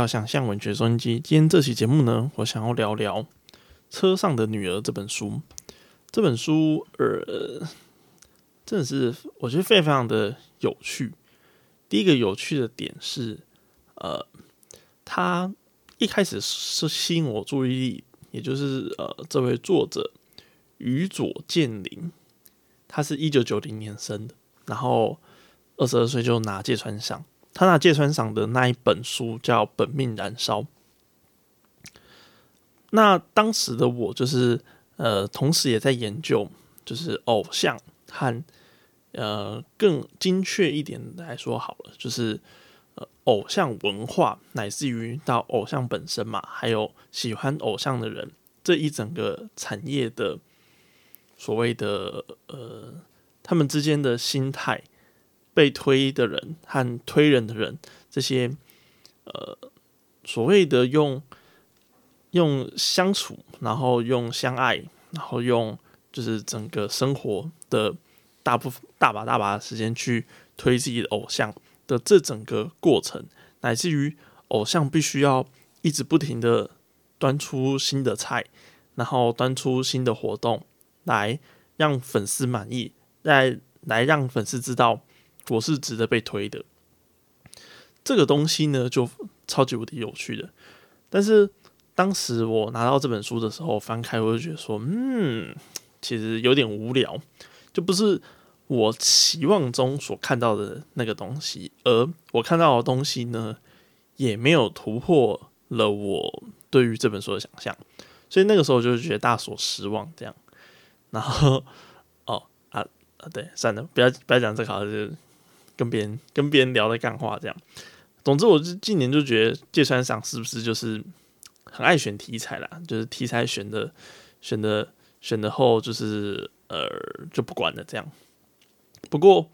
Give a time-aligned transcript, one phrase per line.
[0.00, 1.20] 到想象文学收音机。
[1.20, 3.22] 今天这期节目呢，我想要聊聊
[3.90, 5.42] 《车上的女儿》这本书。
[6.10, 7.68] 这本书，呃，
[8.64, 11.12] 真的是我觉得非常非常的有趣。
[11.90, 13.40] 第一个有趣的点是，
[13.96, 14.26] 呃，
[15.04, 15.52] 他
[15.98, 20.12] 一开始是吸引我注意力，也就是呃，这位作者
[20.78, 22.10] 宇佐健林，
[22.88, 25.18] 他是一九九零年生的，然后
[25.76, 27.22] 二十二岁就拿芥川赏。
[27.60, 30.62] 他拿芥川赏的那一本书叫《本命燃烧》。
[32.88, 34.58] 那当时的我就是
[34.96, 36.50] 呃，同时也在研究，
[36.86, 37.78] 就是偶像
[38.10, 38.42] 和
[39.12, 42.40] 呃更精确一点来说好了，就是
[42.94, 48.30] 呃偶像文化，乃至于到偶像本身嘛，还有喜欢偶像的人
[48.64, 50.38] 这一整个产业的
[51.36, 52.94] 所谓的呃
[53.42, 54.82] 他们之间的心态。
[55.60, 57.78] 被推的人和推人的人，
[58.10, 58.50] 这些
[59.24, 59.58] 呃
[60.24, 61.22] 所谓的用
[62.30, 64.76] 用相处，然后用相爱，
[65.10, 65.78] 然后用
[66.10, 67.94] 就是整个生活的
[68.42, 70.24] 大部分大把大把的时间去
[70.56, 71.54] 推自己的偶像
[71.86, 73.26] 的这整个过程，
[73.60, 74.16] 乃至于
[74.48, 75.44] 偶像必须要
[75.82, 76.70] 一直不停的
[77.18, 78.46] 端出新的菜，
[78.94, 80.64] 然后端出新的活动
[81.04, 81.38] 来
[81.76, 85.02] 让粉丝满意，来来让粉丝知道。
[85.48, 86.64] 我是值得被推的，
[88.04, 89.08] 这个东西呢就
[89.46, 90.50] 超级无敌有趣的。
[91.08, 91.50] 但是
[91.94, 95.54] 当时我拿到这本书的时候，翻开我就觉得说，嗯，
[96.00, 97.20] 其实有点无聊，
[97.72, 98.22] 就不是
[98.68, 101.72] 我期望中所看到的那个东西。
[101.82, 103.56] 而我看到的东西呢，
[104.16, 107.76] 也没有突破了我对于这本书的想象，
[108.28, 110.10] 所以那个时候就是觉得大所失望。
[110.16, 110.34] 这样，
[111.10, 111.64] 然后
[112.26, 112.86] 哦啊
[113.18, 115.10] 啊，对，算了，不要不要讲这个，好就。
[115.80, 117.56] 跟别人跟别人聊的干话，这样。
[118.22, 121.02] 总之，我近年就觉得芥川赏是不是就是
[121.64, 122.68] 很爱选题材啦？
[122.86, 123.90] 就是题材选的
[124.42, 124.92] 选的
[125.22, 126.86] 选的后，就是呃
[127.32, 128.06] 就不管了这样。
[129.08, 129.50] 不过，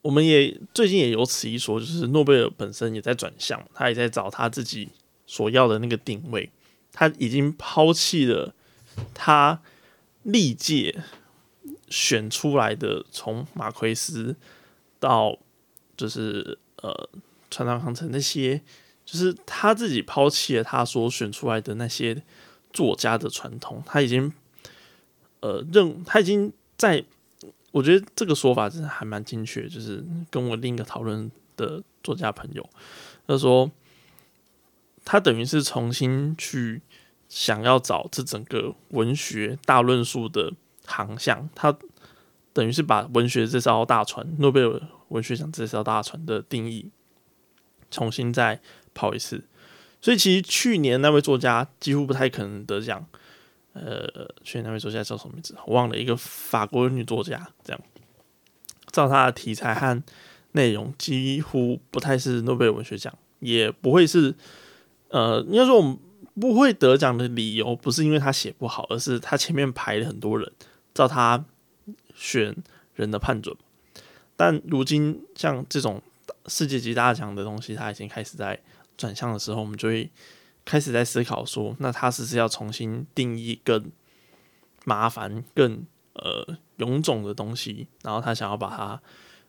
[0.00, 4.88] 我们也最近也有此一说，就是诺贝尔本身也在转向，他也在找他自己
[5.26, 6.50] 所要的那个定位。
[6.90, 8.54] 他已经抛弃了
[9.12, 9.60] 他
[10.22, 11.02] 历届
[11.90, 14.36] 选出来的从马奎斯。
[15.04, 15.38] 到
[15.98, 17.08] 就是呃，
[17.50, 18.58] 川上康成那些，
[19.04, 22.22] 就是他自己抛弃了他所选出来的那些
[22.72, 24.32] 作家的传统，他已经
[25.40, 27.04] 呃认他已经在，
[27.70, 29.68] 我觉得这个说法真的还蛮精确。
[29.68, 32.66] 就是跟我另一个讨论的作家朋友，
[33.26, 33.70] 他说
[35.04, 36.80] 他等于是重新去
[37.28, 40.54] 想要找这整个文学大论述的
[40.86, 41.76] 航向，他。
[42.54, 46.88] 等于是把文学这艘大船，诺贝尔文学奖这艘大船的定义
[47.90, 48.60] 重新再
[48.94, 49.44] 跑一次，
[50.00, 53.04] 所以其实去年那位作家几乎不太可能得奖。
[53.72, 55.56] 呃，去年那位作家叫什么名字？
[55.66, 57.48] 我忘了，一个法国女作家。
[57.64, 57.82] 这样，
[58.92, 60.00] 照他的题材和
[60.52, 64.32] 内容，几乎不太是诺贝尔文学奖，也不会是
[65.08, 65.98] 呃，应该说我们
[66.40, 70.52] 不会得奖的理由，不是因为他写不好，而是他前面排了很多人，
[70.94, 71.44] 照他。
[72.14, 72.56] 选
[72.94, 73.54] 人的判准，
[74.36, 76.00] 但如今像这种
[76.46, 78.60] 世界级大奖的东西，它已经开始在
[78.96, 80.10] 转向的时候，我们就会
[80.64, 83.90] 开始在思考说，那他是不是要重新定义更
[84.84, 89.00] 麻烦、更呃臃肿的东西，然后他想要把它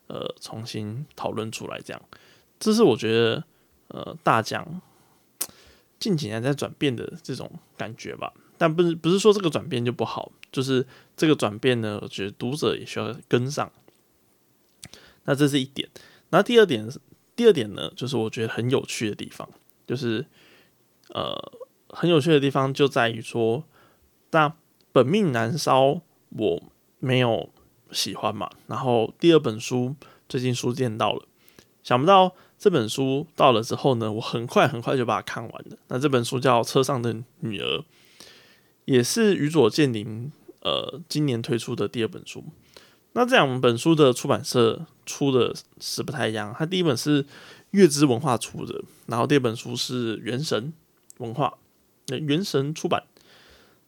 [0.07, 2.01] 呃重新讨论出来，这样，
[2.59, 3.43] 这是我觉得
[3.89, 4.81] 呃大奖
[5.99, 8.33] 近几年在转变的这种感觉吧。
[8.57, 13.69] 但不是不是说这个转变就不好，就是这个转变呢，我觉得读者也需要跟上。
[15.25, 15.89] 那这是一点。
[16.29, 16.89] 那第二点，
[17.35, 19.49] 第二点呢，就是我觉得很有趣的地方，
[19.85, 20.25] 就是
[21.09, 21.35] 呃，
[21.89, 23.65] 很有趣的地方就在于说，
[24.31, 24.55] 那
[24.93, 25.99] 本命燃烧
[26.29, 26.63] 我
[26.99, 27.49] 没有
[27.91, 29.93] 喜欢嘛，然后第二本书
[30.29, 31.27] 最近书店到了，
[31.83, 35.77] 想不到这本书到了之后呢，我很快很快就把它看完了。
[35.89, 37.79] 那这本书叫《车上的女儿》。
[38.85, 40.31] 也是宇佐健林
[40.65, 42.43] 呃今年推出的第二本书。
[43.13, 46.53] 那这两本书的出版社出的是不太一样。
[46.57, 47.23] 它第一本是
[47.69, 50.73] 月之文化出的，然后第二本书是原神
[51.19, 51.53] 文化，
[52.07, 53.03] 那原神出版。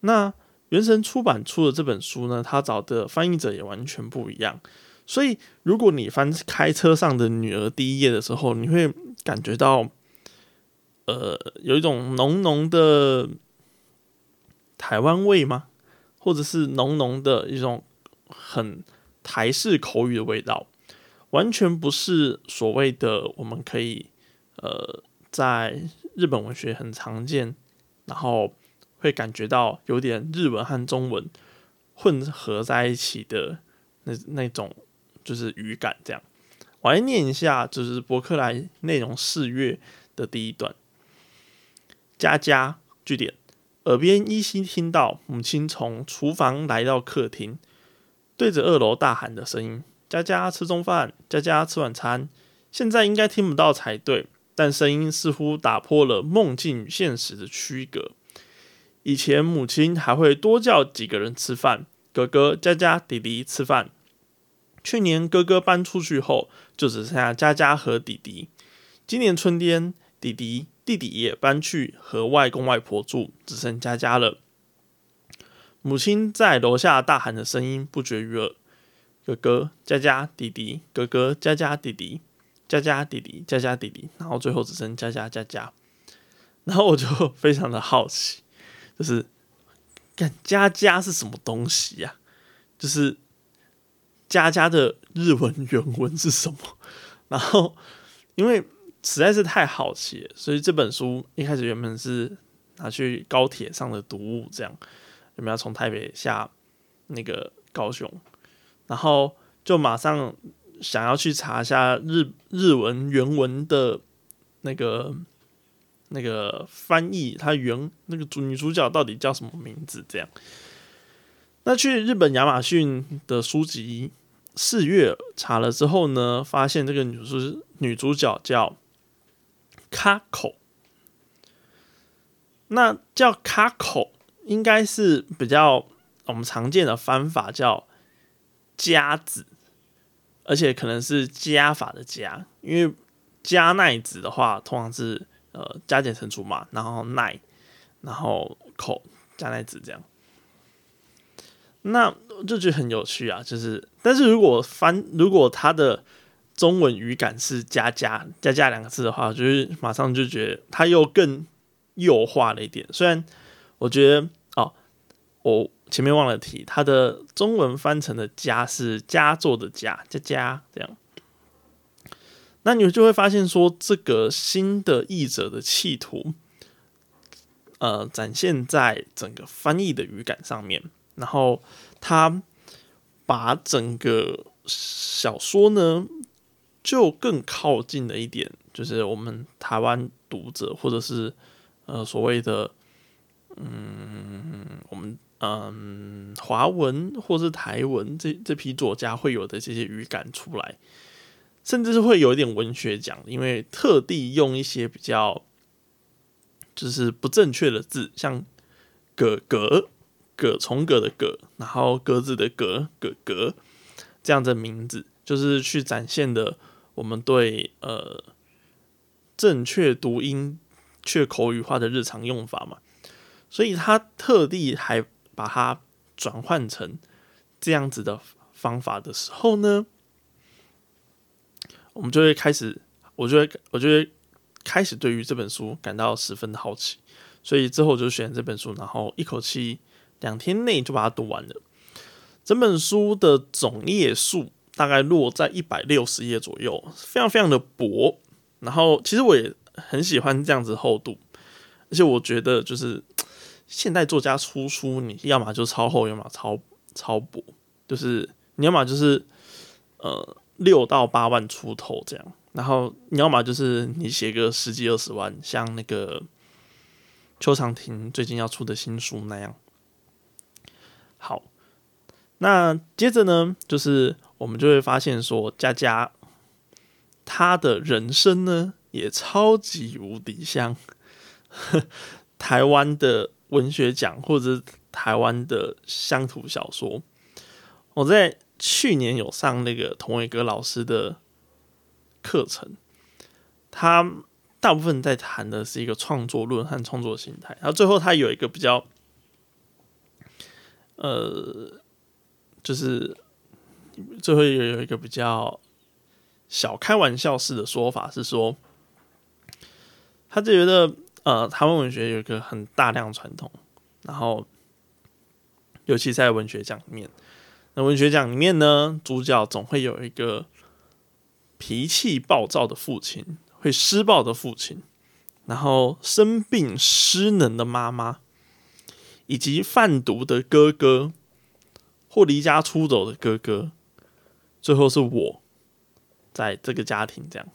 [0.02, 0.32] 那
[0.70, 4.62] 原神出版出的这本书呢，他找的翻译者也完全不一样。
[5.08, 8.94] 所以如果你翻开车上的女儿第一页的时候，你会
[9.24, 9.90] 感觉到
[11.06, 13.28] 呃有一种浓浓的。
[14.80, 15.64] 台湾味吗？
[16.28, 17.82] 或者是浓浓的一种
[18.28, 18.84] 很
[19.24, 20.68] 台式口语的味道，
[21.30, 24.08] 完全不是所谓的我们可以
[24.58, 25.02] 呃
[25.32, 25.84] 在
[26.16, 27.56] 日本文学很常见，
[28.08, 28.54] 然后
[28.98, 31.30] 会感觉到有点日文和中文
[31.94, 33.60] 混合在一起的
[34.04, 34.76] 那那种
[35.24, 35.96] 就是语感。
[36.04, 36.22] 这样，
[36.82, 39.80] 我来念一下，就是博客来内容四月
[40.14, 40.76] 的第一段。
[42.18, 43.34] 佳佳句点，
[43.88, 47.58] 耳边依稀听到母亲从厨房来到客厅，
[48.36, 52.30] 对着二楼大喊的声音：“佳佳吃中饭，佳佳吃晚餐。”
[52.72, 54.28] 现在应该听不到才对。
[54.54, 58.14] 但声音似乎打破了梦境与现实的区隔。
[59.04, 63.92] 以前母亲还会多叫几个人吃饭，哥哥、佳佳、弟弟吃饭。
[64.84, 68.50] 去年哥哥搬出去后，就只剩下佳佳和弟弟。
[69.06, 74.40] 今年春天，弟弟弟弟也搬去和外公外婆住，只剩佳佳了。
[75.82, 78.56] 母亲在楼下大喊的声音不绝于耳：
[79.26, 82.22] 哥哥、佳佳、弟弟，哥哥、佳佳、弟弟。
[82.70, 85.72] 佳佳弟弟，佳佳弟弟，然后最后只剩佳佳佳佳，
[86.66, 88.44] 然后我就 非常的好奇，
[89.00, 89.26] 就是
[90.18, 92.16] 看佳佳是什么东西呀？
[92.78, 93.16] 就是
[94.28, 96.58] 佳佳的日文原文是什么？
[97.30, 97.74] 然后
[98.36, 98.62] 因为
[99.08, 102.36] 实在是太好奇，所以这本书一开始原本是
[102.78, 104.78] 拿去高铁上的读物，这样
[105.36, 106.50] 有没有从台北下
[107.08, 108.12] 那个高雄，
[108.88, 110.36] 然后就马上。
[110.80, 114.00] 想要去查一下日日文原文的
[114.62, 115.12] 那个
[116.10, 120.06] 那个翻译，它原那个主女主角到底叫什么名字？
[120.08, 120.30] 这样，
[121.64, 124.12] 那去日本亚马逊的书籍
[124.54, 128.78] 四月查了之后呢，发现这个女主女主角叫
[129.92, 130.56] 卡口，
[132.68, 134.12] 那叫卡口
[134.46, 135.86] 应该是比较
[136.26, 137.88] 我们常见的翻法叫
[138.76, 139.46] 夹子。
[140.50, 142.94] 而且可能是加法的加，因为
[143.44, 147.38] 加奈子的话，通常是呃加减乘除嘛，然后奈，
[148.00, 149.04] 然后口
[149.36, 150.02] 加奈子这样，
[151.82, 152.16] 那
[152.48, 153.44] 就觉得很有趣啊。
[153.44, 156.06] 就是，但是如果翻，如果它的
[156.58, 161.48] 中文语感是加加加加两个字的话，就是马上就觉得它又更
[161.94, 162.86] 幼化了一点。
[162.92, 163.24] 虽然
[163.78, 164.28] 我觉得
[164.58, 164.74] 哦，
[165.44, 165.72] 我。
[165.90, 170.98] 前面忘了提，它的中文翻成的“家”是佳作的“佳”，家家这样。
[172.64, 176.34] 那你就会发现说，这个新的译者的企图，
[177.80, 180.84] 呃，展现在整个翻译的语感上面，
[181.16, 181.64] 然后
[182.02, 182.42] 他
[183.26, 186.06] 把整个小说呢，
[186.88, 191.34] 就更靠近了一点，就是我们台湾读者或者是
[191.86, 192.72] 呃所谓的，
[193.58, 195.20] 嗯，我们。
[195.40, 200.80] 嗯，华文或是台文这这批作家会有的这些语感出来，
[201.64, 205.44] 甚至是会有一点文学奖，因为特地用一些比较
[206.74, 208.44] 就是不正确的字，像
[209.16, 209.90] “葛格
[210.36, 213.54] ”“葛重葛”的“葛”，然后“格子”的“格”“葛格”
[214.24, 216.58] 这样的名字，就是去展现的
[216.98, 218.22] 我们对呃
[219.38, 220.60] 正确读音、
[221.02, 222.78] 确口语化的日常用法嘛，
[223.50, 225.06] 所以他特地还。
[225.38, 225.80] 把它
[226.16, 226.98] 转换成
[227.62, 228.20] 这样子的
[228.54, 229.86] 方法的时候呢，
[231.94, 232.82] 我们就会开始，
[233.16, 234.10] 我觉得，我觉得
[234.64, 236.98] 开始对于这本书感到十分的好奇，
[237.44, 239.80] 所以之后就选这本书，然后一口气
[240.22, 241.62] 两天内就把它读完了。
[242.44, 248.20] 整本书的总页数大概落在一百六十页左右，非常非常的薄。
[248.62, 251.18] 然后其实我也很喜欢这样子厚度，
[251.90, 253.04] 而且我觉得就是。
[253.70, 256.58] 现代作家出书，你要么就超厚，要么超
[256.96, 257.44] 超薄，
[257.86, 259.26] 就是你要么就是
[259.98, 266.24] 呃六到八万出头这样，然后你要么就是你写个十几二十万，像那个
[267.42, 269.54] 邱长廷最近要出的新书那样。
[271.18, 271.44] 好，
[272.38, 276.12] 那接着呢，就是我们就会发现说，佳佳
[277.26, 280.76] 他的人生呢也超级无敌像
[282.38, 283.32] 台湾的。
[283.50, 287.02] 文学奖或者台湾的乡土小说，
[287.94, 291.16] 我在去年有上那个童伟哥老师的
[292.22, 292.76] 课程，
[293.72, 294.12] 他
[294.60, 298.86] 大部分在谈的是一个创作论和创作心态，然后最后他有一个比较，
[300.98, 301.80] 呃，
[302.62, 303.16] 就是
[304.22, 305.60] 最后有有一个比较
[306.48, 308.56] 小开玩笑式的说法是说，
[310.30, 310.94] 他就觉得。
[311.24, 313.52] 呃，台湾文学有一个很大量传统，
[314.04, 314.48] 然后
[315.84, 317.10] 尤其在文学奖里面，
[317.74, 320.46] 那文学奖里面呢，主角总会有一个
[321.58, 324.82] 脾气暴躁的父亲，会施暴的父亲，
[325.48, 328.20] 然后生病失能的妈妈，
[329.26, 331.12] 以及贩毒的哥哥，
[332.08, 333.72] 或离家出走的哥哥，
[334.68, 335.42] 最后是我
[336.34, 337.48] 在这个家庭这样。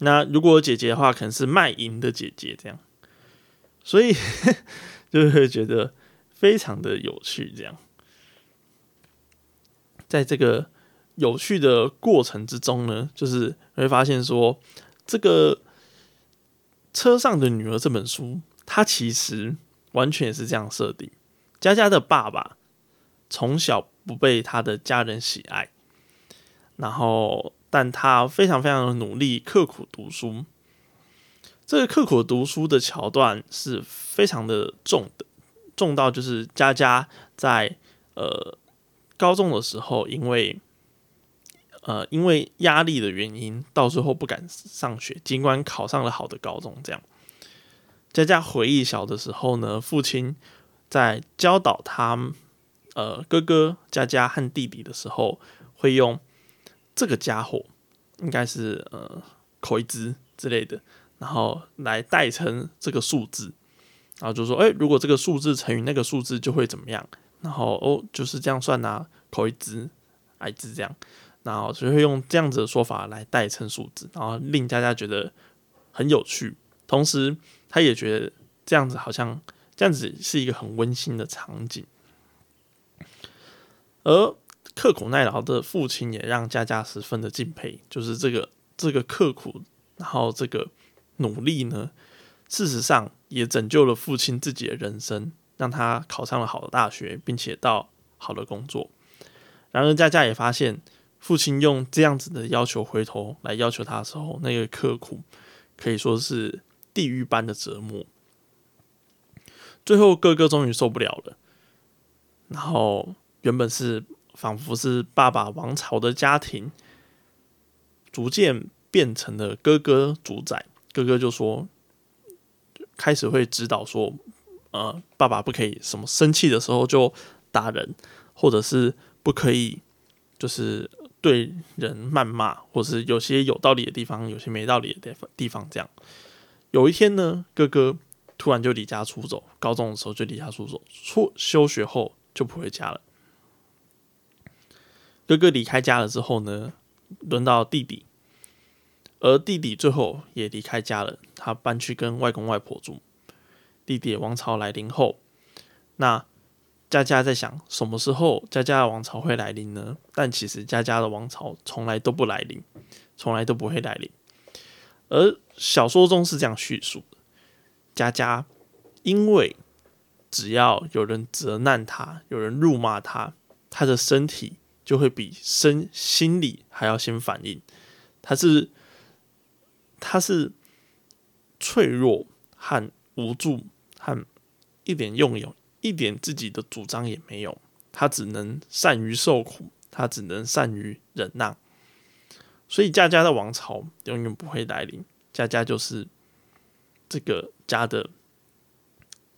[0.00, 2.78] 那如果姐姐的话，可能是卖淫的姐姐这样，
[3.82, 4.12] 所以
[5.08, 5.94] 就会觉得
[6.28, 7.50] 非常的有趣。
[7.56, 7.74] 这样，
[10.08, 10.68] 在这个
[11.14, 14.60] 有趣的过程之中呢，就是会发现说，
[15.06, 15.62] 这个
[16.92, 19.56] 车上的女儿这本书，它其实
[19.92, 21.10] 完全也是这样设定：
[21.58, 22.58] 佳佳的爸爸
[23.30, 25.70] 从小不被他的家人喜爱，
[26.80, 27.52] 然后。
[27.72, 30.44] 但他非常非常的努力，刻苦读书。
[31.64, 35.24] 这个刻苦读书的桥段是非常的重的，
[35.76, 37.76] 重到就是佳佳在
[38.14, 38.58] 呃
[39.16, 40.58] 高中的时候，因为
[41.82, 46.76] 呃因为压力的原因，到最后不敢上学，尽管考上了好的高中。
[46.82, 47.00] 这样，
[48.12, 50.34] 佳佳回忆小的时候呢，父亲
[50.88, 52.32] 在教导他
[52.96, 55.38] 呃哥哥佳佳和弟弟的时候，
[55.76, 56.18] 会用。
[57.00, 57.64] 这个家伙
[58.18, 59.22] 应该是呃
[59.58, 60.78] 口一支之类的，
[61.16, 63.54] 然后来代称这个数字，
[64.18, 67.08] 然后就说，哎，如果这个数字乘以那个数字就会怎么样？
[67.40, 69.88] 然后哦，就是这样算啊，口一支、
[70.40, 70.94] 矮支这样，
[71.42, 75.32] 然后就会用这样子的说法来代称数字，然后令大家觉得
[75.92, 76.54] 很有趣，
[76.86, 77.34] 同时
[77.70, 78.30] 他也觉得
[78.66, 79.40] 这样子好像
[79.74, 81.86] 这样子是一个很温馨的场景，
[84.04, 84.36] 而。
[84.80, 89.60] 刻苦耐劳的父亲也让佳佳十分的敬佩，就是这个这个刻苦，
[89.98, 90.68] 然后这个
[91.18, 91.90] 努力呢，
[92.48, 98.88] 事实上也拯救了父亲自己的人生，让他考上了好的大学，并且到好的工作。
[99.70, 100.80] 然而，佳佳也发现，
[101.18, 105.20] 父亲用这样子的要求回头来要求他的时候，那个刻苦
[105.76, 106.62] 可以说是
[106.94, 108.06] 地狱般的折磨。
[109.84, 111.36] 最后，哥哥终于受不了了，
[112.48, 114.02] 然后原本是。
[114.40, 116.72] 仿佛是爸爸王朝的家庭，
[118.10, 120.64] 逐渐变成了哥哥主宰。
[120.94, 121.68] 哥哥就说，
[122.96, 124.14] 开始会指导说，
[124.70, 127.12] 呃，爸爸不可以什么生气的时候就
[127.52, 127.94] 打人，
[128.32, 129.80] 或者是不可以
[130.38, 135.68] 就是对人谩骂，或是有些有道理的地方，有些没道理的地方地方。
[135.70, 135.90] 这样，
[136.70, 137.98] 有一天呢，哥哥
[138.38, 143.02] 突然就离家出走，高中的时候就离家出走，出休学后就不回家了。
[145.30, 146.72] 哥哥离开家了之后呢，
[147.20, 148.04] 轮到弟弟，
[149.20, 153.00] 而弟弟最后也离开家了，他搬去跟外公外婆住。
[153.86, 155.20] 弟弟王朝来临后，
[155.98, 156.26] 那
[156.90, 159.98] 佳佳在想，什么时候佳佳的王朝会来临呢？
[160.12, 162.64] 但其实佳佳的王朝从来都不来临，
[163.16, 164.10] 从来都不会来临。
[165.10, 167.18] 而小说中是这样叙述的：
[167.94, 168.46] 佳佳
[169.04, 169.54] 因为
[170.28, 173.34] 只要有人责难他，有人辱骂他，
[173.70, 174.54] 他的身体。
[174.90, 177.62] 就会比身心理还要先反应，
[178.20, 178.68] 他是
[180.00, 180.50] 他是
[181.60, 183.66] 脆弱和无助
[184.00, 184.26] 和
[184.82, 187.56] 一点用有一点自己的主张也没有，
[187.92, 191.56] 他只能善于受苦，他只能善于忍让，
[192.68, 196.08] 所以家家的王朝永远不会来临，家家就是
[197.08, 198.10] 这个家的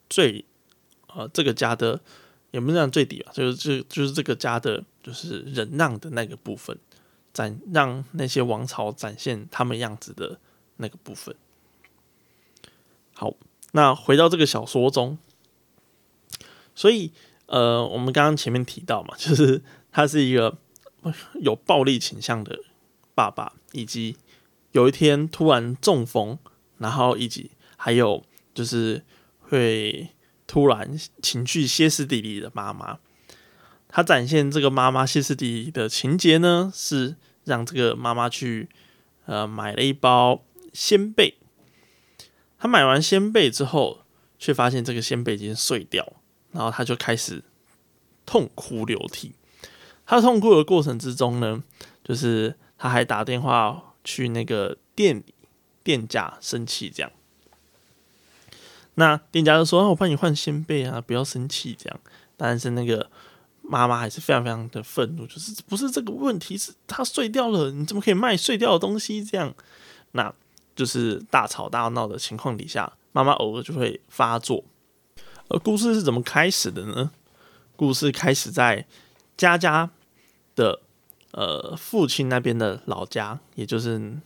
[0.09, 0.47] 最
[1.09, 2.01] 呃这个家的。
[2.53, 6.79] 也不是讲最底吧，就是这就是这个家的，就是忍让的那个部分，
[7.33, 10.39] 展让那些王朝展现他们样子的
[10.77, 11.35] 那个部分。
[13.15, 13.33] 好，
[13.73, 15.17] 那回到这个小说中，
[16.75, 17.11] 所以
[17.47, 20.59] 呃，我们刚刚前面提到嘛， 就是他是一个
[21.41, 22.59] 有暴力倾向的
[23.15, 24.19] 爸爸，以及
[24.73, 26.39] 有一天突然中风，
[26.77, 29.03] 然后以及还有就是
[29.41, 30.11] 会。
[30.53, 32.99] 突然情绪歇斯底里的妈妈，
[33.89, 38.69] 她展现这个妈妈歇斯底里的情节呢，是让这个妈妈去
[39.25, 40.45] 呃买了一包
[40.75, 41.39] 鲜贝。
[42.59, 44.03] 她买完鲜贝之后，
[44.39, 46.07] 却发现这个鲜贝已经碎掉，
[46.51, 47.43] 然后她就开始
[48.27, 49.33] 痛哭流涕。
[50.05, 51.65] 她痛哭的过程之中呢，
[52.05, 55.35] 就是她还打电话去那个店里，
[55.83, 57.11] 店家生气这样。
[58.95, 62.01] 那店家就说：“我帮你换新被啊，不要生气。”这样，
[62.37, 63.11] 但是那个
[63.63, 69.25] 妈妈还是非常非常的愤怒，就是不是这个问题，是它碎掉了，你怎么可以卖碎掉的东西？
[69.25, 69.55] 这样，
[70.13, 70.33] 那
[70.77, 74.65] 就是大吵大闹的情况底下，妈妈偶尔就会发作。
[75.49, 77.11] 而故事是怎么开始的呢？
[77.77, 78.87] 故事开始在
[79.37, 79.91] 佳佳
[80.55, 80.81] 的
[81.33, 84.19] 呃父亲那边的老家，也就是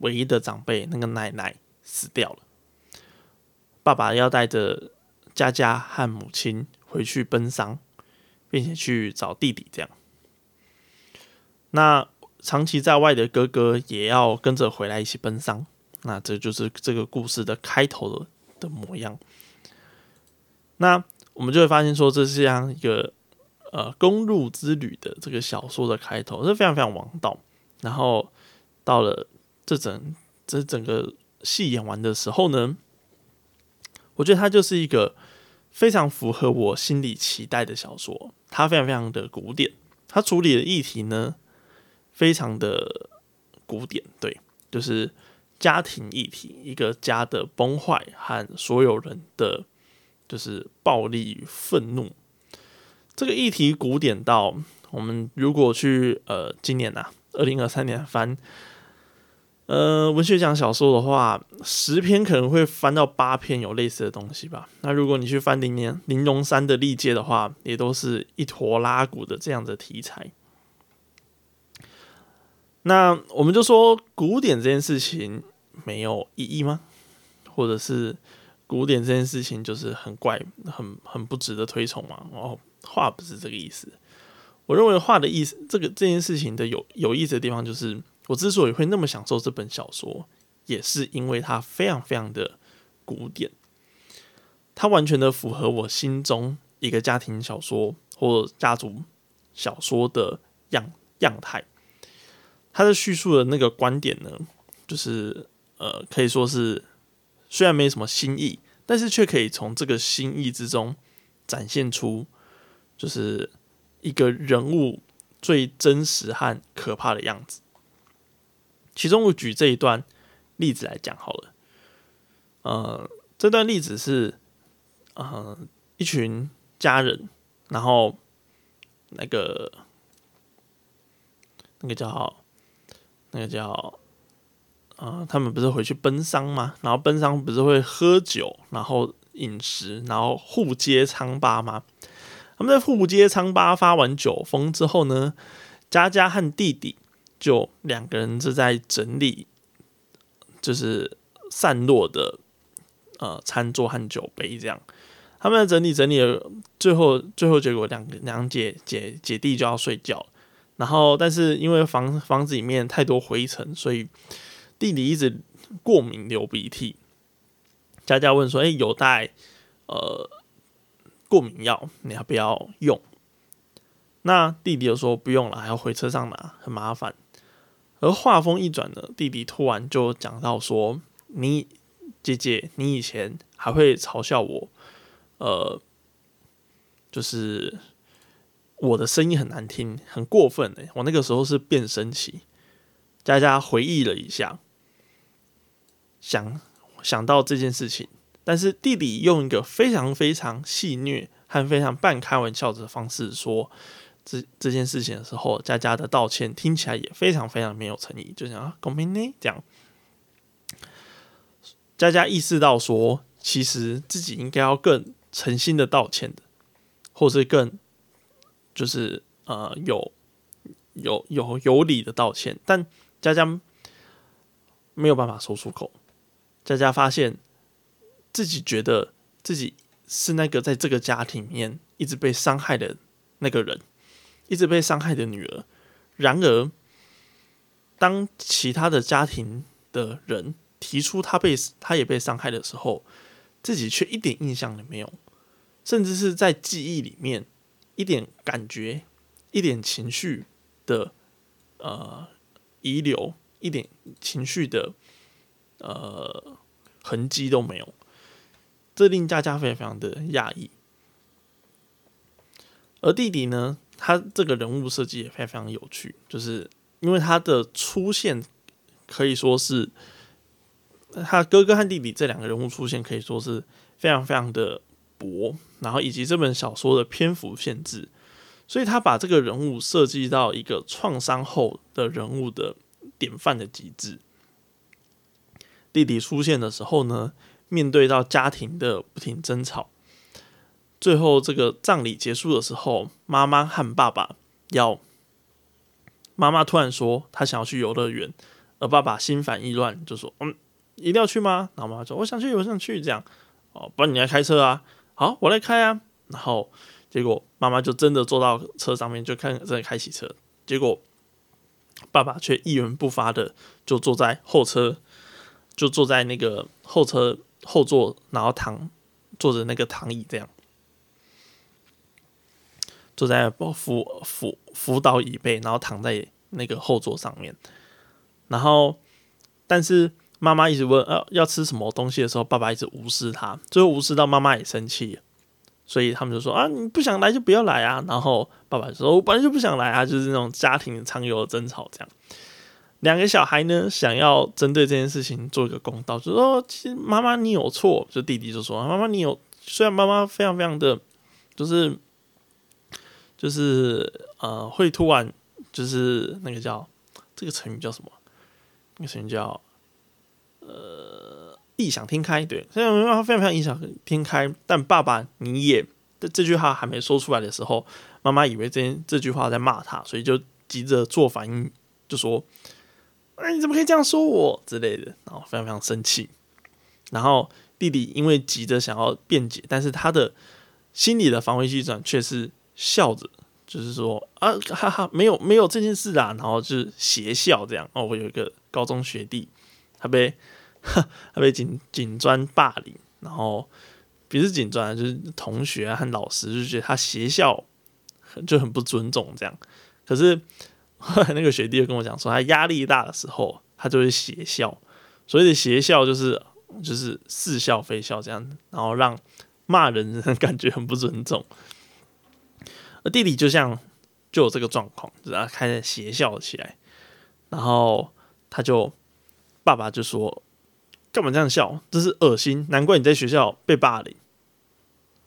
[0.00, 2.38] 唯一的长辈那个奶奶死掉了。
[3.88, 4.90] 爸爸要带着
[5.34, 7.78] 佳佳和母亲回去奔丧，
[8.50, 9.66] 并且去找弟弟。
[9.72, 9.88] 这样，
[11.70, 12.06] 那
[12.40, 15.64] 长期在外的哥哥也要跟着回来一起奔丧。
[16.02, 18.26] 那这就是这个故事的开头的
[18.60, 19.18] 的模样。
[20.76, 21.02] 那
[21.32, 23.14] 我们就会发现说，这是这样一个
[23.72, 27.38] 呃公路之旅的这个小说的开头，是非常非常王道。
[27.80, 28.30] 然后
[28.84, 29.26] 到了
[29.64, 30.14] 这整
[30.46, 32.76] 这整个戏演完的时候呢，
[34.18, 35.16] 我觉得它就是一个
[35.70, 38.34] 非常符合我心里期待的小说。
[38.50, 39.72] 它非常非常的古典，
[40.06, 41.34] 它处理的议题呢
[42.12, 43.08] 非常的
[43.66, 44.38] 古典，对，
[44.70, 45.10] 就是
[45.58, 49.64] 家庭议题，一个家的崩坏和所有人的。
[50.28, 52.12] 就是暴力与愤怒
[53.16, 54.54] 这个议题古典到
[54.90, 58.36] 我们如果去呃今年呐二零二三年翻
[59.68, 64.68] 呃文学奖小说的话，十篇可能会翻到八篇有类似的东西吧。
[64.80, 70.32] 那如果你去翻林年玲珑山的历届的话，也都是一坨拉古的这样的题材。
[72.82, 75.42] 那我们就说古典这件事情
[75.84, 76.80] 没有意义吗？
[77.54, 78.16] 或者是？
[78.68, 82.26] 古典这件事情就是很怪，很很不值得推崇嘛。
[82.34, 83.90] 哦，画不是这个意思。
[84.66, 87.98] 我认为画的意思，这个这件事情的有有意思的地方，就是
[88.28, 90.26] 我之所以会那么享受这本小说，
[90.64, 92.58] 也是因为它非常非常的
[93.04, 93.50] 古典，
[94.74, 99.02] 它完全的符合我心中一个家庭小说或家族
[99.52, 101.64] 小说的样样态。
[102.72, 104.30] 它的叙述的那个观点呢，
[104.86, 106.84] 就是呃，可以说是。
[107.50, 110.94] 虽然没什么新意，但是却可以从这个新意之中
[111.46, 112.26] 展现出，
[112.94, 113.50] 就是
[114.02, 115.00] 一个人物
[115.40, 117.62] 最真实和可怕的样子。
[118.98, 120.02] 其中我举这一段
[120.56, 121.54] 例子来讲好了。
[122.62, 123.08] 呃，
[123.38, 124.34] 这段例子是，
[125.14, 125.56] 呃，
[125.98, 127.28] 一群家人，
[127.68, 128.18] 然后
[129.10, 129.70] 那个
[131.82, 132.36] 那个叫
[133.30, 134.00] 那个叫。
[134.96, 136.74] 啊，他们不是回去奔丧吗？
[136.80, 141.84] 然后奔丧不是会喝酒，然后饮食，然后互揭疮疤吗？
[142.56, 145.34] 他们在互揭疮疤、发完酒疯之后呢，
[145.88, 146.96] 佳佳和弟弟
[147.38, 149.46] 就两个人是在整理，
[150.60, 151.16] 就是
[151.50, 152.38] 散落的
[153.18, 154.80] 呃餐桌和酒杯，这样
[155.38, 156.18] 他们在整理整理，
[156.78, 160.26] 最后最后结果两两姐姐姐弟就要睡觉，
[160.76, 164.08] 然后但是因为房房子里面太多灰尘，所以。
[164.80, 165.40] 弟弟一直
[165.82, 166.94] 过敏流鼻涕，
[168.06, 169.30] 佳佳问说：“哎，有带
[169.86, 170.30] 呃
[171.28, 173.02] 过敏药，你要不要用？”
[174.22, 177.12] 那弟弟就说：“不用了，还要回车上拿，很麻烦。”
[178.00, 181.66] 而话锋一转呢，弟弟突然就讲到说：“你
[182.22, 184.68] 姐姐，你以前还会嘲笑我，
[185.38, 185.80] 呃，
[187.10, 187.78] 就是
[188.76, 192.42] 我的声音很难听，很过分诶，我那个时候是变声期。”
[193.24, 194.58] 佳佳回忆了一下。
[196.20, 196.60] 想
[197.02, 198.08] 想到这件事情，
[198.42, 203.70] 但是弟弟用一个非常非常戏谑和非常半开玩笑的方式说
[204.30, 209.64] 这这件事情的时候，佳佳的道歉听起来也非常非常没有诚意，就想啊，公平呢这样。
[211.96, 216.42] 佳佳意识到说，其实自己应该要更诚心的道歉的，
[217.14, 217.78] 或是更
[218.74, 220.12] 就是呃有
[220.92, 222.84] 有有有理的道歉，但
[223.22, 223.46] 佳佳
[224.92, 225.90] 没有办法说出口。
[226.66, 227.38] 佳佳发现
[228.30, 229.72] 自己觉得自己
[230.06, 232.98] 是那个在这个家庭里面一直被伤害的
[233.38, 233.80] 那个人，
[234.48, 235.64] 一直被伤害的女儿。
[236.16, 236.70] 然而，
[237.98, 243.04] 当其他的家庭的人提出他被他也被伤害的时候，
[243.62, 245.12] 自己却一点印象也没有，
[245.84, 247.46] 甚至是在记忆里面
[247.94, 249.02] 一点感觉、
[249.52, 250.44] 一点情绪
[250.84, 251.12] 的
[251.78, 252.26] 呃
[252.82, 253.88] 遗留，一点
[254.20, 254.94] 情绪的。
[255.80, 256.58] 呃，
[257.04, 257.94] 痕迹都没有，
[258.96, 260.72] 这令佳佳非常非常的讶异。
[263.00, 268.42] 而弟弟呢，他这个人物设计也非常非常有趣，就是因为他的出现
[269.06, 269.90] 可以说是
[271.26, 273.64] 他哥哥和弟弟这两个人物出现可以说是
[273.98, 274.80] 非常非常的
[275.18, 278.08] 薄，然后以及这本小说的篇幅限制，
[278.68, 282.76] 所以他把这个人物设计到一个创伤后的人物的
[283.18, 284.20] 典范的极致。
[285.92, 287.32] 弟弟出现的时候呢，
[287.68, 289.88] 面对到家庭的不停争吵，
[291.00, 294.36] 最后这个葬礼结束的时候，妈妈和爸爸
[294.70, 294.98] 要，
[296.34, 298.32] 妈妈突然说她想要去游乐园，
[298.78, 300.54] 而爸爸心烦意乱就说：“嗯，
[300.96, 303.22] 一定要去吗？”然后妈妈说：“我想去，我想去。”这样
[303.72, 304.82] 哦，不然你来开车啊，
[305.14, 306.00] 好，我来开啊。
[306.28, 306.70] 然后
[307.08, 310.34] 结果妈妈就真的坐到车上面，就看真的开起车。
[310.66, 311.00] 结果
[312.10, 313.54] 爸爸却一言不发的
[313.86, 314.96] 就坐在后车，
[315.74, 318.90] 就坐在那个后车后座，然后躺
[319.38, 320.48] 坐着那个躺椅这样。
[323.18, 327.52] 坐在辅辅辅导椅背，然后躺在那个后座上面，
[328.46, 328.96] 然后
[329.66, 335.18] 但是妈妈一直问呃要吃什么东西的时候，爸爸一直无视他，最后无视到妈妈也生气，
[335.84, 342.08] 所以他们就说啊你不想来就不要来啊，然后爸爸说我本来就不想来啊，就是那种家庭常有的争吵这样。
[343.00, 351.00] 两个小孩呢想要针对这件事情做一个公道，就说其实妈妈你有错，就弟弟就说妈妈你有，虽然妈妈非常非常的
[351.56, 351.98] 就是。
[353.38, 355.32] 就是呃，会突然
[355.72, 356.86] 就是那个叫
[357.36, 358.10] 这个成语叫什么？
[358.96, 359.60] 那个成语叫
[360.58, 362.44] 呃异想天开。
[362.44, 365.86] 对，虽然非常非常异想天开，但爸爸你也
[366.18, 367.86] 这这句话还没说出来的时候，
[368.22, 371.70] 妈妈以为这这句话在骂他，所以就急着做反应，
[372.08, 372.44] 就说
[373.36, 376.28] ：“哎，你怎么可以这样说我之类的？”然后非常非常生气。
[377.12, 377.48] 然后
[377.78, 380.34] 弟弟因为急着想要辩解，但是他的
[380.92, 382.50] 心理的防卫机制却是。
[382.78, 383.28] 笑着，
[383.66, 387.90] 就是说啊，哈哈，没有没有这件事啊，然后就是邪笑这样。
[387.92, 389.48] 哦，我有一个高中学弟，
[389.98, 390.32] 他被
[390.80, 393.68] 他被警警专霸凌，然后
[394.28, 397.64] 不是警专，就是同学和老师就觉得他邪笑，
[398.46, 399.58] 就很不尊重这样。
[400.06, 400.40] 可是
[400.98, 404.78] 后来那个学弟就跟我讲说，他压力大的时候，他就会邪笑。
[405.26, 406.40] 所谓的邪笑就是
[406.80, 409.18] 就是似笑非笑这样，然后让
[409.66, 411.44] 骂人感觉很不尊重。
[413.04, 413.78] 而弟弟就像
[414.32, 416.76] 就有这个状况，然后开始邪笑起来，
[417.48, 418.12] 然后
[418.50, 418.92] 他就
[419.64, 420.42] 爸爸就说
[421.12, 421.80] ：“干嘛这样笑？
[421.90, 422.66] 这是恶心！
[422.70, 424.14] 难怪你在学校被霸凌，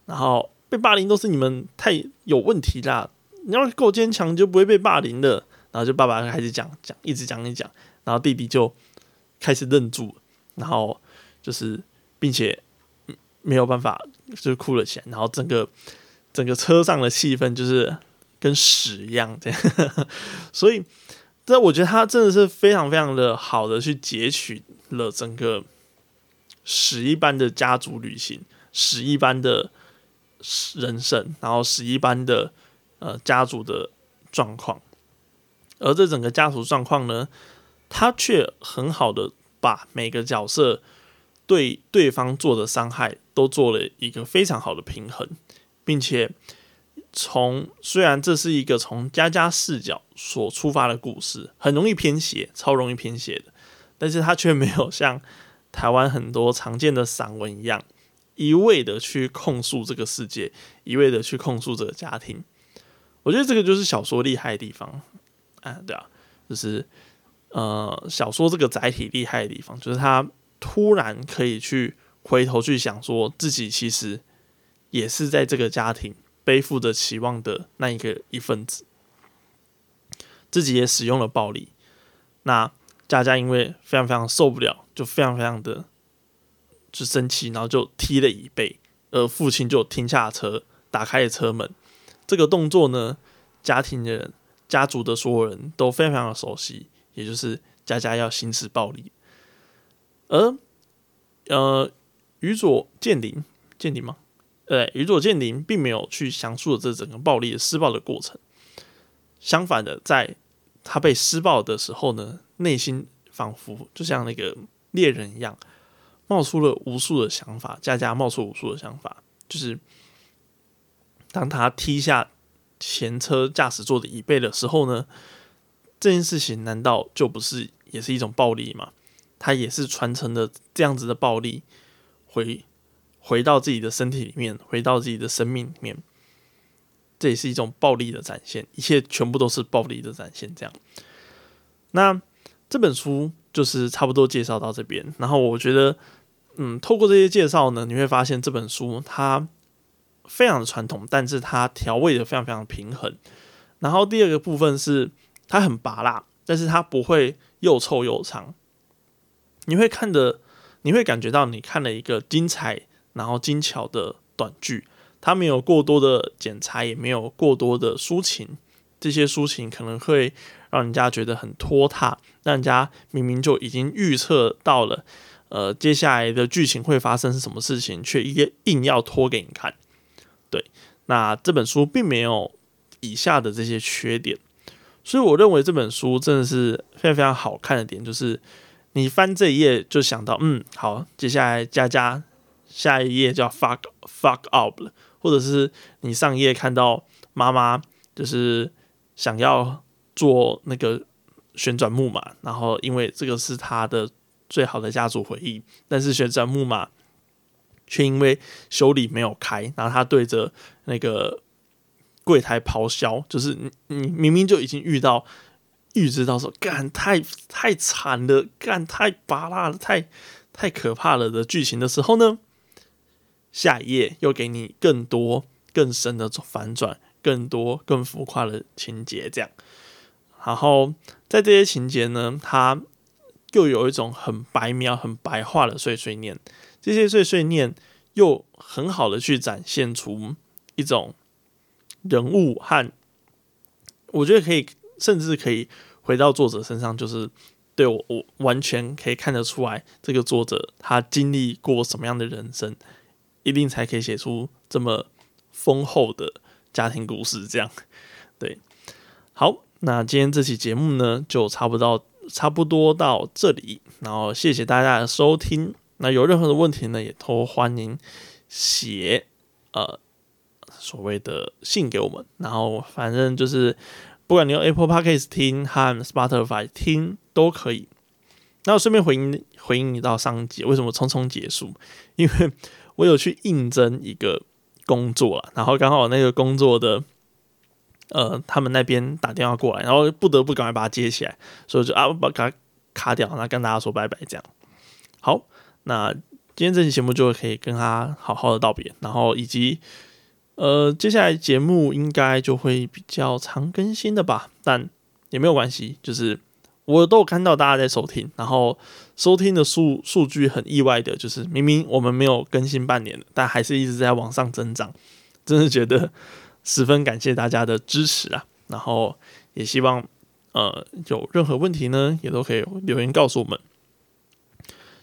[0.06, 3.10] 然后被霸凌都是你们太有问题啦！
[3.46, 7.72] 你要够坚强，就不会被霸凌的。”然后就爸爸开始讲讲，一直讲一讲，
[8.04, 8.74] 然后弟弟就
[9.40, 10.14] 开始愣住，
[10.56, 11.00] 然后
[11.42, 11.82] 就是
[12.20, 12.62] 并且
[13.42, 14.04] 没有办法，
[14.36, 15.70] 就哭了起来，然后整个。
[16.34, 17.98] 整个车上的气氛就是
[18.40, 19.60] 跟屎一样，这样，
[20.54, 20.84] 所以
[21.46, 25.64] 这我觉得他真的是非常非常的好的去截取了整个
[26.64, 28.42] 屎一般的家族旅行，
[28.72, 29.72] 屎一般的
[30.76, 32.54] 人生，然后屎一般的
[33.00, 33.90] 呃家族的
[34.32, 34.82] 状况，
[35.80, 37.28] 而这整个家族状况呢，
[37.90, 40.82] 他却很好的把每个角色
[41.46, 45.28] 对对方做的伤害都做了一个非常好的平衡。
[45.92, 46.32] 并且
[47.12, 53.52] 从虽然这是一个从家家视角所出发的故事，很容易偏斜，超容易偏斜的，
[53.98, 55.22] 但是他却没有像
[55.70, 57.84] 台湾很多常见的散文一样，
[58.36, 60.54] 一味的去控诉这个世界，
[60.86, 62.42] 一味的去控诉这个家庭。
[63.24, 65.02] 我觉得这个就是小说厉害的地方
[65.60, 66.06] 啊，对啊，
[66.50, 66.88] 就是
[67.50, 70.26] 呃，小说这个载体厉害的地方，就是他
[70.62, 74.22] 突然可以去回头去想，说自己其实。
[74.92, 78.86] 也是在这个家庭背负着期望的那一个一份子，
[80.50, 81.70] 自己也使用了暴力。
[82.44, 82.72] 那
[83.08, 85.86] 佳佳因为非常非常受不了，就非常非常的
[86.92, 88.80] 就生气，然后就踢了椅背，
[89.12, 91.70] 而父亲就停下车，打开了车门。
[92.26, 93.18] 这个动作呢，
[93.62, 94.34] 家庭的人、
[94.68, 99.12] 家族的所有人都非常非常的熟悉，也就是佳佳要行使暴力。
[100.28, 100.58] 而
[101.48, 101.92] 呃，
[102.40, 103.44] 宇佐建林，
[103.78, 104.18] 建林吗？
[104.72, 108.40] 对，宇佐健林并没有去详述这整个暴力的施暴的过程。
[109.38, 110.38] 相反的，在
[110.82, 114.56] 他被施暴的时候呢，内心仿佛就像那个
[114.92, 115.58] 猎人一样，
[116.28, 119.22] 冒出了无数的想法，家家冒出无数的想法。
[119.50, 119.78] 就是
[121.34, 122.32] 当他踢下
[122.80, 125.06] 前车驾驶座的椅背的时候呢，
[126.00, 128.94] 这件事情难道就不是也是一种暴力吗？
[129.38, 131.64] 他也是传承的这样子的暴力
[132.26, 132.64] 回。
[133.24, 135.96] 回到自己的身体里面，回到自己的生命里面，
[137.20, 138.66] 这也是一种暴力的展现。
[138.74, 140.54] 一切全部都是暴力的展现。
[140.56, 140.74] 这样，
[141.92, 142.20] 那
[142.68, 145.14] 这本书就是差不多介绍到这边。
[145.20, 145.96] 然后我觉得，
[146.58, 149.48] 嗯，透过这些介绍呢，你会发现这本书它
[150.26, 153.16] 非常的传统，但是它调味的非常非常平衡。
[153.80, 155.12] 然后第二个部分是
[155.48, 158.56] 它很拔辣，但是它不会又臭又长。
[159.66, 160.40] 你会看的，
[160.82, 162.88] 你会感觉到你看了一个精彩。
[163.14, 164.86] 然后精巧的短句，
[165.20, 168.58] 它没有过多的剪裁，也没有过多的抒情。
[169.00, 170.32] 这些抒情可能会
[170.70, 175.04] 让人家觉得很拖沓，让人家明明就已经预测到了，
[175.50, 179.74] 呃接下来的剧情会发生是什么事情，却硬硬要拖给你看。
[180.52, 180.64] 对，
[181.08, 182.52] 那这本书并没有
[183.00, 184.38] 以下的这些缺点，
[185.04, 188.40] 所以我认为这本书真的是非常非常好看的点，就是
[188.94, 192.22] 你翻这一页就想到，嗯，好，接下来佳佳
[192.72, 197.82] 下一页叫 fuck fuck up 了，或者是你上一页看到妈妈
[198.16, 198.72] 就是
[199.16, 199.84] 想要
[200.16, 201.04] 做那个
[201.56, 204.10] 旋转木马，然后因为这个是他的
[204.50, 206.90] 最好的家族回忆，但是旋转木马。
[207.88, 210.54] 却因为修理没有开，然后他对着
[210.86, 211.42] 那个
[212.24, 215.26] 柜台咆哮，就是你你明明就已经遇到
[215.96, 220.08] 预知到说干太太惨了，干太拔辣了，太
[220.54, 222.40] 太可怕了的剧情的时候呢，
[223.52, 229.50] 下一页又给你更多更深的反转，更多更浮夸的情节，这样，
[230.46, 230.94] 然后
[231.30, 232.82] 在这些情节呢，它
[233.54, 236.40] 又有一种很白描、很白话的碎碎念。
[236.82, 237.76] 这些碎碎念
[238.16, 240.36] 又很好的去展现出
[240.76, 241.14] 一种
[242.02, 242.92] 人物和，
[244.08, 244.66] 我觉得可以，
[244.98, 245.68] 甚至可以
[246.02, 247.30] 回到作者身上，就是
[247.76, 252.76] 对我我完全可以看得出来，这个作者他经历过什么样的人生，
[253.44, 255.08] 一定才可以写出这么
[255.52, 256.34] 丰厚的
[256.74, 257.48] 家庭故事。
[257.48, 257.70] 这样，
[258.40, 258.58] 对，
[259.34, 265.74] 好，那今天这期节目呢，就差不多差不多到这里，然后谢谢大家的收听。
[265.98, 267.98] 那有任何的问题呢，也都欢迎
[268.50, 269.28] 写
[269.72, 270.00] 呃
[270.80, 272.26] 所谓的信给我们。
[272.38, 273.78] 然后反正就是，
[274.26, 277.88] 不管你用 Apple Podcast 听和 Spotify 听都可以。
[278.66, 281.74] 那我顺便回应回应你到上集为什么匆匆结束？
[282.16, 282.52] 因为
[282.96, 284.42] 我有去应征一个
[284.86, 287.04] 工作了，然后刚好那个工作的
[288.10, 292.52] 呃他们那边打电话过来，然后不得不赶快把它接起来，所以就啊把它
[292.94, 294.44] 卡掉，然后跟大家说拜拜这样。
[295.20, 295.44] 好。
[295.84, 296.14] 那
[296.56, 299.80] 今天这期节目就可以跟他好好的道别，然后以及
[300.54, 304.88] 呃，接下来节目应该就会比较常更新的吧，但
[305.32, 306.40] 也没有关系，就是
[306.86, 308.78] 我都有看到大家在收听，然后
[309.16, 314.94] 收听的数数据很意外的，就是明明我们没有更新半年，但还是一直在往上增长，
[315.46, 316.12] 真的觉得
[316.64, 318.46] 十分感谢大家的支持啊！
[318.68, 319.16] 然后
[319.54, 320.04] 也希望
[320.54, 323.60] 呃有任何问题呢，也都可以留言告诉我们。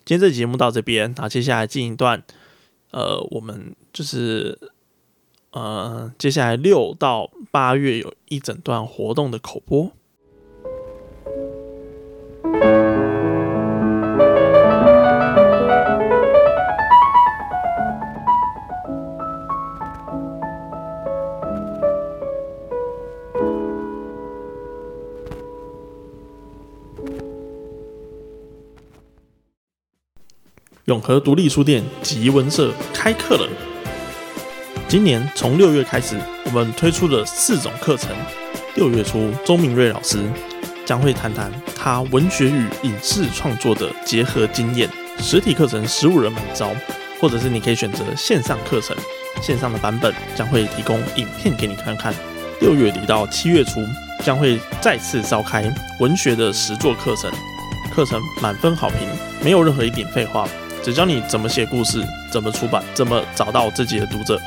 [0.05, 2.23] 今天这节目到这边，那接下来进一段，
[2.91, 4.59] 呃，我们就是
[5.53, 9.93] 呃，接下来六到八月有一整段活动的口播。
[30.89, 33.47] 永和独立书店吉文社开课了。
[34.89, 38.09] 今年从六月开始，我们推出了四种课程。
[38.75, 40.19] 六月初，周明瑞老师
[40.87, 44.89] 将会谈谈他文学与影视创作的结合经验。
[45.19, 46.71] 实体课程十五人满招，
[47.21, 48.97] 或者是你可以选择线上课程。
[49.43, 52.15] 线上的版本将会提供影片给你看看。
[52.63, 53.81] 六月底到七月初，
[54.25, 55.71] 将会再次召开
[56.01, 57.31] 文学的实作课程，
[57.95, 59.07] 课程满分好评，
[59.45, 60.49] 没有任何一点废话。
[60.89, 64.41] 只教你怎么写故事，怎么出版，怎么找到自己的读者。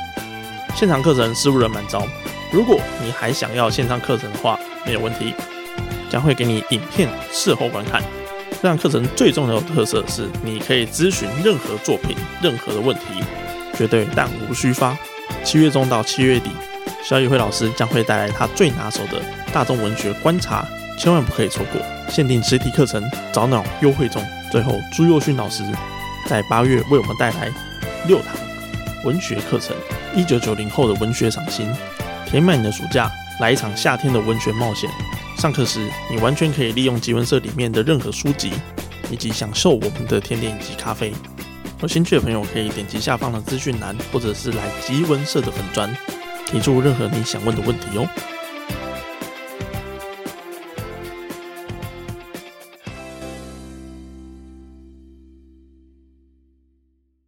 [0.74, 2.04] 现场课程十五人满招。
[2.50, 5.32] 如果你还想要线上课程的话，没有问题，
[6.10, 8.02] 将会给你影片事后观看。
[8.60, 13.22] 这堂课程最重要的特色是，你可以咨询任何作品、任何的问题，
[13.78, 14.98] 绝对弹无虚发。
[15.44, 16.50] 七月中到七月底，
[17.04, 20.66] 小宇辉老师将会带来他最拿手的大众文学观察，
[20.98, 21.80] 千万不可以错过。
[22.10, 24.20] 限定实体课程早鸟优惠中。
[24.50, 25.62] 最后，朱佑勋老师。
[26.26, 27.50] 在八月为我们带来
[28.06, 28.34] 六堂
[29.04, 29.76] 文学课程，
[30.14, 31.68] 一九九零后的文学赏心，
[32.26, 34.88] 填满你的暑假，来一场夏天的文学冒险。
[35.38, 38.52] 上课时，你完全可以利用集文社里面的任何书籍，
[39.10, 41.12] 以及享受我们的甜点以及咖啡。
[41.80, 45.92] 有兴趣的朋友可以点击下方的资讯栏，或者是来集文社的粉砖，
[46.46, 48.06] 提出任何你想问的问题哦。